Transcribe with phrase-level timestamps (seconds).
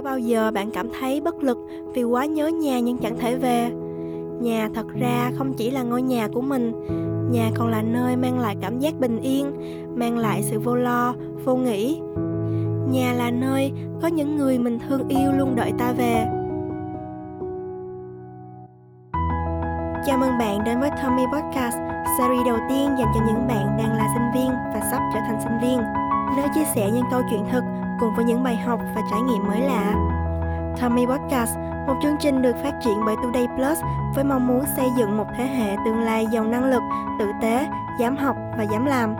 [0.00, 1.58] Có bao giờ bạn cảm thấy bất lực
[1.94, 3.70] vì quá nhớ nhà nhưng chẳng thể về?
[4.40, 6.72] Nhà thật ra không chỉ là ngôi nhà của mình,
[7.30, 9.52] nhà còn là nơi mang lại cảm giác bình yên,
[9.94, 11.14] mang lại sự vô lo,
[11.44, 12.00] vô nghĩ.
[12.90, 16.24] Nhà là nơi có những người mình thương yêu luôn đợi ta về.
[20.06, 21.76] Chào mừng bạn đến với Tommy Podcast,
[22.18, 25.40] series đầu tiên dành cho những bạn đang là sinh viên và sắp trở thành
[25.44, 25.99] sinh viên.
[26.36, 27.64] Nơi chia sẻ những câu chuyện thực
[28.00, 29.94] cùng với những bài học và trải nghiệm mới lạ.
[30.80, 31.50] Tommy Podcast,
[31.86, 33.78] một chương trình được phát triển bởi Today Plus
[34.14, 36.82] với mong muốn xây dựng một thế hệ tương lai giàu năng lực,
[37.18, 37.68] tử tế,
[38.00, 39.14] dám học và dám làm.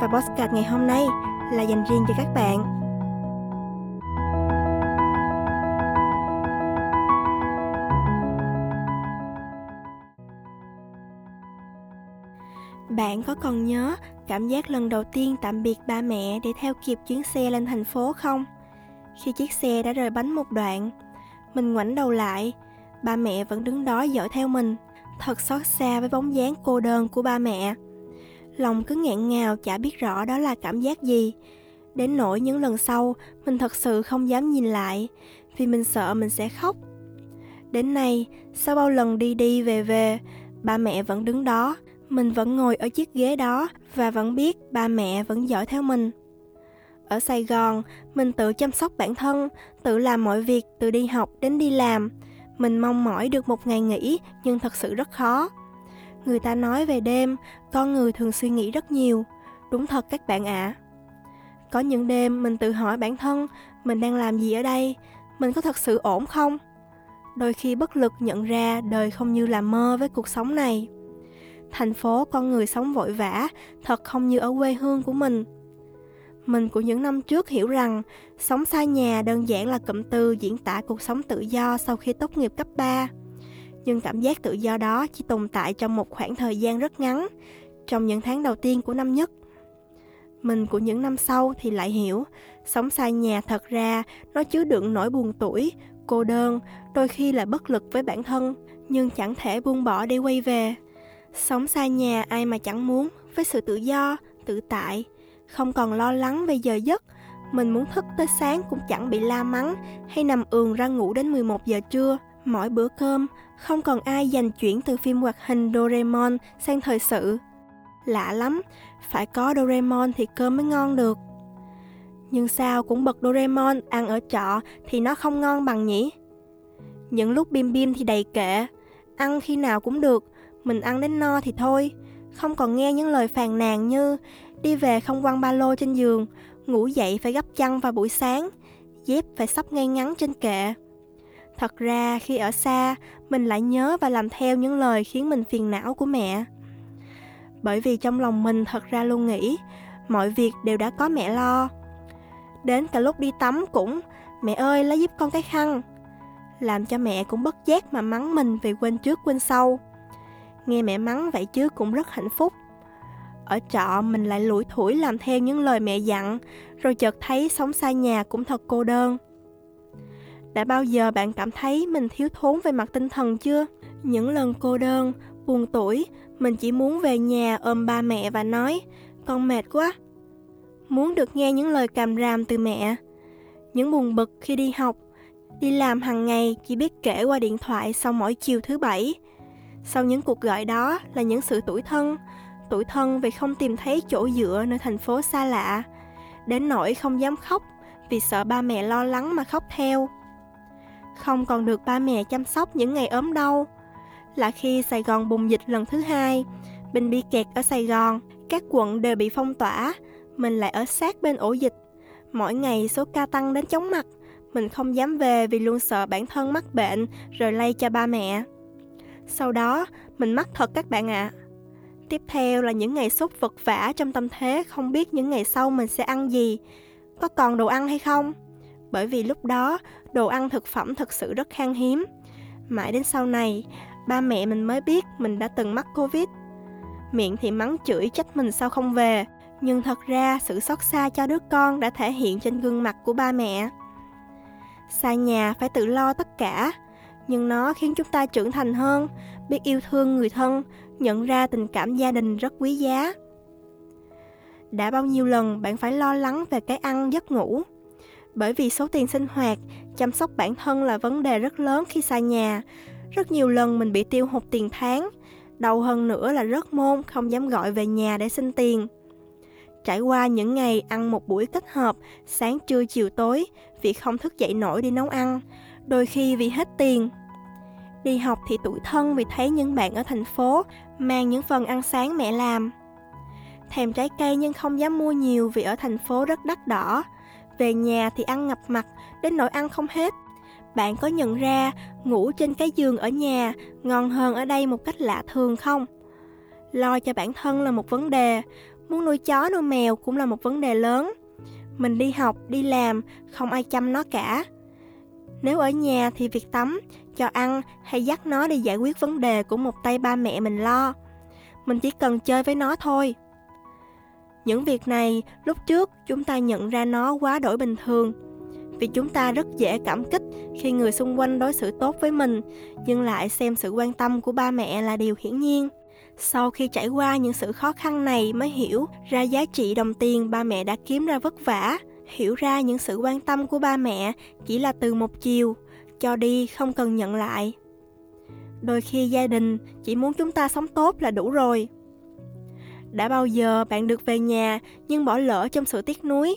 [0.00, 1.06] Và podcast ngày hôm nay
[1.52, 2.77] là dành riêng cho các bạn.
[12.98, 16.74] Bạn có còn nhớ cảm giác lần đầu tiên tạm biệt ba mẹ để theo
[16.86, 18.44] kịp chuyến xe lên thành phố không?
[19.24, 20.90] Khi chiếc xe đã rời bánh một đoạn,
[21.54, 22.52] mình ngoảnh đầu lại,
[23.04, 24.76] ba mẹ vẫn đứng đó dõi theo mình,
[25.20, 27.74] thật xót xa với bóng dáng cô đơn của ba mẹ.
[28.56, 31.32] Lòng cứ nghẹn ngào chả biết rõ đó là cảm giác gì.
[31.94, 35.08] Đến nỗi những lần sau, mình thật sự không dám nhìn lại,
[35.56, 36.76] vì mình sợ mình sẽ khóc.
[37.70, 40.18] Đến nay, sau bao lần đi đi về về,
[40.62, 41.76] ba mẹ vẫn đứng đó,
[42.08, 45.82] mình vẫn ngồi ở chiếc ghế đó và vẫn biết ba mẹ vẫn dõi theo
[45.82, 46.10] mình.
[47.08, 47.82] Ở sài gòn,
[48.14, 49.48] mình tự chăm sóc bản thân,
[49.82, 52.10] tự làm mọi việc từ đi học đến đi làm.
[52.58, 55.48] Mình mong mỏi được một ngày nghỉ nhưng thật sự rất khó.
[56.24, 57.36] Người ta nói về đêm,
[57.72, 59.24] con người thường suy nghĩ rất nhiều.
[59.70, 60.74] Đúng thật các bạn ạ.
[60.74, 60.76] À.
[61.72, 63.46] có những đêm mình tự hỏi bản thân,
[63.84, 64.96] mình đang làm gì ở đây?
[65.38, 66.58] Mình có thật sự ổn không?
[67.36, 70.88] Đôi khi bất lực nhận ra đời không như là mơ với cuộc sống này
[71.70, 73.48] thành phố con người sống vội vã
[73.84, 75.44] thật không như ở quê hương của mình
[76.48, 78.02] mình của những năm trước hiểu rằng
[78.38, 81.96] sống xa nhà đơn giản là cụm từ diễn tả cuộc sống tự do sau
[81.96, 83.08] khi tốt nghiệp cấp 3.
[83.84, 87.00] Nhưng cảm giác tự do đó chỉ tồn tại trong một khoảng thời gian rất
[87.00, 87.26] ngắn,
[87.86, 89.30] trong những tháng đầu tiên của năm nhất.
[90.42, 92.24] Mình của những năm sau thì lại hiểu,
[92.64, 94.02] sống xa nhà thật ra
[94.34, 95.72] nó chứa đựng nỗi buồn tuổi,
[96.06, 96.60] cô đơn,
[96.94, 98.54] đôi khi là bất lực với bản thân,
[98.88, 100.74] nhưng chẳng thể buông bỏ để quay về.
[101.34, 104.16] Sống xa nhà ai mà chẳng muốn, với sự tự do,
[104.46, 105.04] tự tại,
[105.46, 107.02] không còn lo lắng về giờ giấc,
[107.52, 109.74] mình muốn thức tới sáng cũng chẳng bị la mắng
[110.08, 112.18] hay nằm ườn ra ngủ đến 11 giờ trưa.
[112.44, 113.26] Mỗi bữa cơm,
[113.58, 117.38] không còn ai dành chuyển từ phim hoạt hình Doraemon sang thời sự.
[118.04, 118.62] Lạ lắm,
[119.10, 121.18] phải có Doraemon thì cơm mới ngon được.
[122.30, 126.10] Nhưng sao cũng bật Doraemon ăn ở trọ thì nó không ngon bằng nhỉ?
[127.10, 128.66] Những lúc bim bim thì đầy kệ,
[129.16, 130.24] ăn khi nào cũng được,
[130.68, 131.92] mình ăn đến no thì thôi.
[132.32, 134.16] Không còn nghe những lời phàn nàn như,
[134.62, 136.26] đi về không quăng ba lô trên giường,
[136.66, 138.48] ngủ dậy phải gấp chăn vào buổi sáng,
[139.04, 140.74] dép phải sắp ngay ngắn trên kệ.
[141.58, 142.94] Thật ra, khi ở xa,
[143.30, 146.44] mình lại nhớ và làm theo những lời khiến mình phiền não của mẹ.
[147.62, 149.56] Bởi vì trong lòng mình thật ra luôn nghĩ,
[150.08, 151.68] mọi việc đều đã có mẹ lo.
[152.64, 154.00] Đến cả lúc đi tắm cũng,
[154.42, 155.82] mẹ ơi, lấy giúp con cái khăn.
[156.60, 159.78] Làm cho mẹ cũng bất giác mà mắng mình vì quên trước quên sau
[160.68, 162.52] nghe mẹ mắng vậy chứ cũng rất hạnh phúc.
[163.44, 166.38] Ở trọ mình lại lủi thủi làm theo những lời mẹ dặn,
[166.82, 169.16] rồi chợt thấy sống xa nhà cũng thật cô đơn.
[170.52, 173.66] Đã bao giờ bạn cảm thấy mình thiếu thốn về mặt tinh thần chưa?
[174.02, 175.12] Những lần cô đơn,
[175.46, 176.06] buồn tuổi
[176.38, 178.80] mình chỉ muốn về nhà ôm ba mẹ và nói,
[179.26, 179.92] con mệt quá.
[180.88, 182.96] Muốn được nghe những lời càm ràm từ mẹ.
[183.74, 184.96] Những buồn bực khi đi học,
[185.60, 189.14] đi làm hàng ngày chỉ biết kể qua điện thoại sau mỗi chiều thứ bảy
[189.90, 192.16] sau những cuộc gọi đó là những sự tủi thân,
[192.70, 195.82] tủi thân vì không tìm thấy chỗ dựa nơi thành phố xa lạ,
[196.46, 197.62] đến nỗi không dám khóc
[198.10, 200.08] vì sợ ba mẹ lo lắng mà khóc theo.
[201.18, 203.66] Không còn được ba mẹ chăm sóc những ngày ốm đau,
[204.34, 206.44] là khi Sài Gòn bùng dịch lần thứ hai,
[206.92, 209.94] mình bị kẹt ở Sài Gòn, các quận đều bị phong tỏa,
[210.36, 211.74] mình lại ở sát bên ổ dịch.
[212.32, 214.06] Mỗi ngày số ca tăng đến chóng mặt,
[214.54, 217.06] mình không dám về vì luôn sợ bản thân mắc bệnh
[217.38, 218.42] rồi lây cho ba mẹ.
[219.28, 219.86] Sau đó,
[220.18, 221.32] mình mắc thật các bạn ạ.
[221.34, 221.36] À.
[222.08, 225.44] Tiếp theo là những ngày sốt vật vả trong tâm thế không biết những ngày
[225.44, 226.58] sau mình sẽ ăn gì,
[227.20, 228.32] có còn đồ ăn hay không.
[228.90, 229.78] Bởi vì lúc đó,
[230.12, 232.04] đồ ăn thực phẩm thực sự rất khan hiếm.
[232.68, 233.64] Mãi đến sau này,
[234.08, 236.28] ba mẹ mình mới biết mình đã từng mắc Covid.
[237.12, 239.24] Miệng thì mắng chửi trách mình sao không về,
[239.60, 242.96] nhưng thật ra sự xót xa cho đứa con đã thể hiện trên gương mặt
[243.04, 243.68] của ba mẹ.
[244.88, 246.72] Xa nhà phải tự lo tất cả,
[247.28, 249.08] nhưng nó khiến chúng ta trưởng thành hơn
[249.48, 250.62] biết yêu thương người thân
[250.98, 253.12] nhận ra tình cảm gia đình rất quý giá
[254.70, 257.62] đã bao nhiêu lần bạn phải lo lắng về cái ăn giấc ngủ
[258.34, 259.58] Bởi vì số tiền sinh hoạt,
[259.96, 262.62] chăm sóc bản thân là vấn đề rất lớn khi xa nhà.
[263.10, 265.08] Rất nhiều lần mình bị tiêu hụt tiền tháng,
[265.58, 268.86] đầu hơn nữa là rớt môn, không dám gọi về nhà để xin tiền.
[269.84, 273.44] Trải qua những ngày ăn một buổi kết hợp, sáng trưa chiều tối,
[273.82, 275.40] vì không thức dậy nổi đi nấu ăn,
[275.86, 277.08] đôi khi vì hết tiền.
[278.04, 280.62] Đi học thì tủi thân vì thấy những bạn ở thành phố
[280.98, 282.70] mang những phần ăn sáng mẹ làm.
[283.70, 287.04] Thèm trái cây nhưng không dám mua nhiều vì ở thành phố rất đắt đỏ.
[287.58, 288.86] Về nhà thì ăn ngập mặt,
[289.22, 290.14] đến nỗi ăn không hết.
[290.74, 291.72] Bạn có nhận ra
[292.04, 293.52] ngủ trên cái giường ở nhà
[293.82, 295.86] ngon hơn ở đây một cách lạ thường không?
[296.72, 298.42] Lo cho bản thân là một vấn đề,
[298.88, 301.12] muốn nuôi chó nuôi mèo cũng là một vấn đề lớn.
[301.78, 304.44] Mình đi học, đi làm, không ai chăm nó cả.
[305.42, 306.80] Nếu ở nhà thì việc tắm,
[307.16, 310.40] cho ăn hay dắt nó đi giải quyết vấn đề của một tay ba mẹ
[310.40, 310.94] mình lo.
[311.66, 313.14] Mình chỉ cần chơi với nó thôi.
[314.44, 318.12] Những việc này lúc trước chúng ta nhận ra nó quá đổi bình thường
[318.78, 320.22] vì chúng ta rất dễ cảm kích
[320.60, 322.40] khi người xung quanh đối xử tốt với mình
[322.86, 325.68] nhưng lại xem sự quan tâm của ba mẹ là điều hiển nhiên
[326.16, 329.94] sau khi trải qua những sự khó khăn này mới hiểu ra giá trị đồng
[329.94, 331.78] tiền ba mẹ đã kiếm ra vất vả
[332.08, 334.12] hiểu ra những sự quan tâm của ba mẹ
[334.46, 335.56] chỉ là từ một chiều,
[336.00, 337.52] cho đi không cần nhận lại.
[338.62, 341.68] Đôi khi gia đình chỉ muốn chúng ta sống tốt là đủ rồi.
[342.90, 346.36] Đã bao giờ bạn được về nhà nhưng bỏ lỡ trong sự tiếc nuối?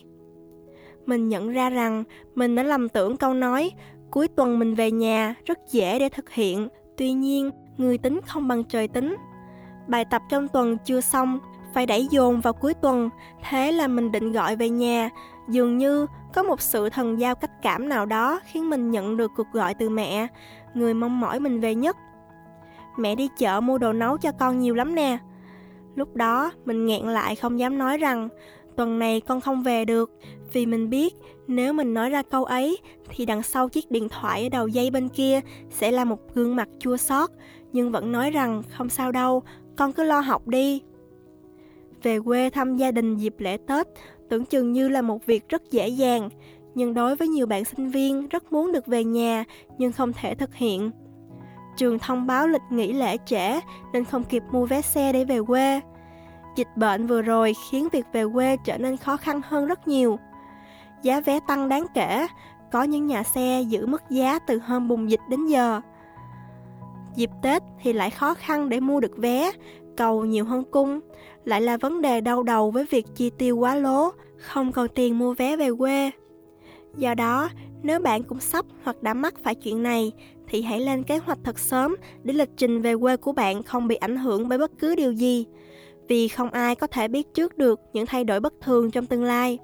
[1.06, 2.04] Mình nhận ra rằng
[2.36, 3.72] mình đã lầm tưởng câu nói,
[4.12, 8.48] cuối tuần mình về nhà rất dễ để thực hiện, tuy nhiên người tính không
[8.48, 9.16] bằng trời tính.
[9.88, 11.40] Bài tập trong tuần chưa xong,
[11.74, 13.10] phải đẩy dồn vào cuối tuần,
[13.50, 15.10] thế là mình định gọi về nhà
[15.51, 19.31] dường như có một sự thần giao cách cảm nào đó khiến mình nhận được
[19.36, 20.27] cuộc gọi từ mẹ.
[20.74, 21.98] Người mong mỏi mình về nhất.
[22.98, 25.18] Mẹ đi chợ mua đồ nấu cho con nhiều lắm nè.
[25.95, 28.30] Lúc đó, mình nghẹn lại không dám nói rằng,
[28.75, 30.12] tuần này con không về được.
[30.53, 31.15] Vì mình biết
[31.48, 32.77] nếu mình nói ra câu ấy,
[33.09, 35.39] thì đằng sau chiếc điện thoại ở đầu dây bên kia
[35.69, 37.30] sẽ là một gương mặt chua xót,
[37.74, 39.44] nhưng vẫn nói rằng, không sao đâu,
[39.77, 40.81] con cứ lo học đi
[42.03, 43.88] về quê thăm gia đình dịp lễ tết
[44.30, 46.30] tưởng chừng như là một việc rất dễ dàng.
[46.75, 49.44] Nhưng đối với nhiều bạn sinh viên rất muốn được về nhà
[49.77, 50.92] nhưng không thể thực hiện.
[51.77, 53.59] Trường thông báo lịch nghỉ lễ trễ
[53.94, 55.81] nên không kịp mua vé xe để về quê.
[56.56, 60.19] Dịch bệnh vừa rồi khiến việc về quê trở nên khó khăn hơn rất nhiều.
[61.03, 62.27] Giá vé tăng đáng kể,
[62.71, 65.81] có những nhà xe giữ mức giá từ hôm bùng dịch đến giờ.
[67.15, 69.51] Dịp tết thì lại khó khăn để mua được vé,
[69.98, 71.00] cầu nhiều hơn cung
[71.46, 75.20] lại là vấn đề đau đầu với việc chi tiêu quá lố, không còn tiền
[75.20, 76.12] mua vé về quê.
[76.98, 77.50] Do đó,
[77.84, 80.12] nếu bạn cũng sắp hoặc đã mắc phải chuyện này,
[80.48, 83.88] thì hãy lên kế hoạch thật sớm để lịch trình về quê của bạn không
[83.88, 85.46] bị ảnh hưởng bởi bất cứ điều gì,
[86.08, 89.24] vì không ai có thể biết trước được những thay đổi bất thường trong tương
[89.24, 89.60] lai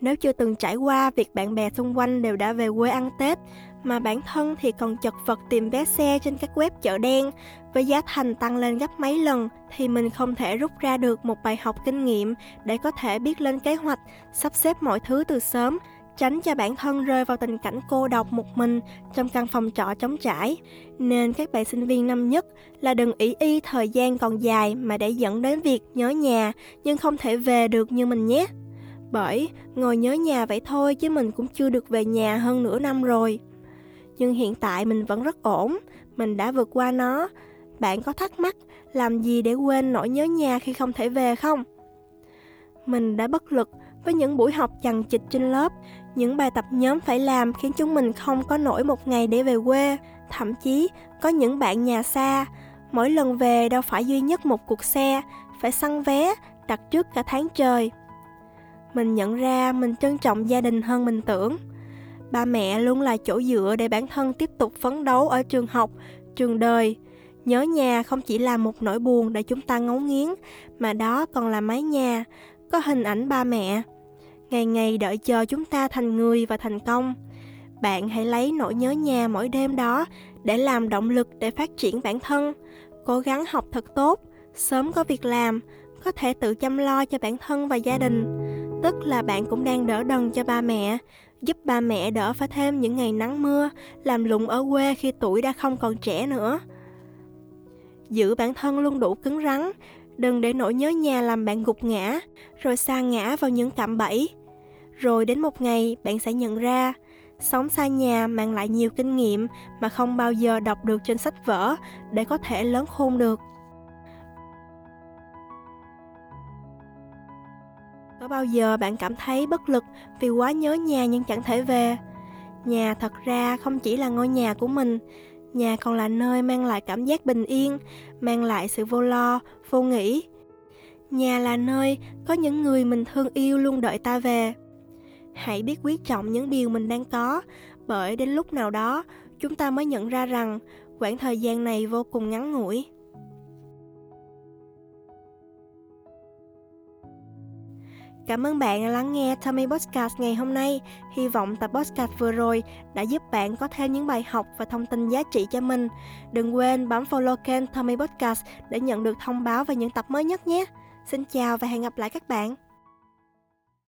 [0.00, 3.10] nếu chưa từng trải qua việc bạn bè xung quanh đều đã về quê ăn
[3.18, 3.38] Tết,
[3.84, 7.30] mà bản thân thì còn chật vật tìm vé xe trên các web chợ đen
[7.74, 11.24] với giá thành tăng lên gấp mấy lần thì mình không thể rút ra được
[11.24, 12.34] một bài học kinh nghiệm
[12.64, 14.00] để có thể biết lên kế hoạch,
[14.32, 15.78] sắp xếp mọi thứ từ sớm,
[16.16, 18.80] tránh cho bản thân rơi vào tình cảnh cô độc một mình
[19.14, 20.56] trong căn phòng trọ trống trải.
[20.98, 22.46] Nên các bạn sinh viên năm nhất
[22.80, 26.52] là đừng ý y thời gian còn dài mà để dẫn đến việc nhớ nhà
[26.84, 28.46] nhưng không thể về được như mình nhé.
[29.16, 32.78] Bởi ngồi nhớ nhà vậy thôi chứ mình cũng chưa được về nhà hơn nửa
[32.78, 33.38] năm rồi.
[34.18, 35.78] Nhưng hiện tại mình vẫn rất ổn,
[36.16, 37.28] mình đã vượt qua nó.
[37.78, 38.56] Bạn có thắc mắc
[38.92, 41.64] làm gì để quên nỗi nhớ nhà khi không thể về không?
[42.86, 43.70] Mình đã bất lực
[44.04, 45.72] với những buổi học chằng chịt trên lớp,
[46.14, 49.42] những bài tập nhóm phải làm khiến chúng mình không có nổi một ngày để
[49.42, 49.96] về quê.
[50.30, 50.88] Thậm chí
[51.22, 52.46] có những bạn nhà xa,
[52.92, 55.22] mỗi lần về đâu phải duy nhất một cuộc xe,
[55.60, 56.34] phải săn vé,
[56.68, 57.90] đặt trước cả tháng trời
[58.96, 61.56] mình nhận ra mình trân trọng gia đình hơn mình tưởng.
[62.30, 65.66] Ba mẹ luôn là chỗ dựa để bản thân tiếp tục phấn đấu ở trường
[65.66, 65.90] học,
[66.36, 66.96] trường đời.
[67.44, 70.28] Nhớ nhà không chỉ là một nỗi buồn để chúng ta ngấu nghiến,
[70.78, 72.24] mà đó còn là mái nhà,
[72.72, 73.82] có hình ảnh ba mẹ.
[74.50, 77.14] Ngày ngày đợi chờ chúng ta thành người và thành công.
[77.82, 80.04] Bạn hãy lấy nỗi nhớ nhà mỗi đêm đó
[80.44, 82.52] để làm động lực để phát triển bản thân.
[83.04, 84.20] Cố gắng học thật tốt,
[84.54, 85.60] sớm có việc làm,
[86.04, 88.45] có thể tự chăm lo cho bản thân và gia đình
[88.82, 90.98] tức là bạn cũng đang đỡ đần cho ba mẹ,
[91.42, 93.70] giúp ba mẹ đỡ phải thêm những ngày nắng mưa,
[94.04, 96.60] làm lụng ở quê khi tuổi đã không còn trẻ nữa.
[98.10, 99.70] Giữ bản thân luôn đủ cứng rắn,
[100.16, 102.20] đừng để nỗi nhớ nhà làm bạn gục ngã,
[102.62, 104.28] rồi sa ngã vào những cạm bẫy.
[104.96, 106.92] Rồi đến một ngày, bạn sẽ nhận ra,
[107.40, 109.46] sống xa nhà mang lại nhiều kinh nghiệm
[109.80, 111.74] mà không bao giờ đọc được trên sách vở
[112.12, 113.40] để có thể lớn khôn được.
[118.26, 119.84] Có bao giờ bạn cảm thấy bất lực
[120.20, 121.96] vì quá nhớ nhà nhưng chẳng thể về?
[122.64, 124.98] Nhà thật ra không chỉ là ngôi nhà của mình,
[125.52, 127.78] nhà còn là nơi mang lại cảm giác bình yên,
[128.20, 129.40] mang lại sự vô lo,
[129.70, 130.22] vô nghĩ.
[131.10, 134.54] Nhà là nơi có những người mình thương yêu luôn đợi ta về.
[135.34, 137.42] Hãy biết quý trọng những điều mình đang có,
[137.86, 139.04] bởi đến lúc nào đó
[139.40, 140.58] chúng ta mới nhận ra rằng
[140.98, 142.84] quãng thời gian này vô cùng ngắn ngủi.
[148.26, 150.80] Cảm ơn bạn đã lắng nghe Tommy Podcast ngày hôm nay.
[151.12, 152.62] Hy vọng tập podcast vừa rồi
[152.94, 155.88] đã giúp bạn có thêm những bài học và thông tin giá trị cho mình.
[156.32, 160.04] Đừng quên bấm follow kênh Tommy Podcast để nhận được thông báo về những tập
[160.08, 160.64] mới nhất nhé.
[161.06, 162.54] Xin chào và hẹn gặp lại các bạn.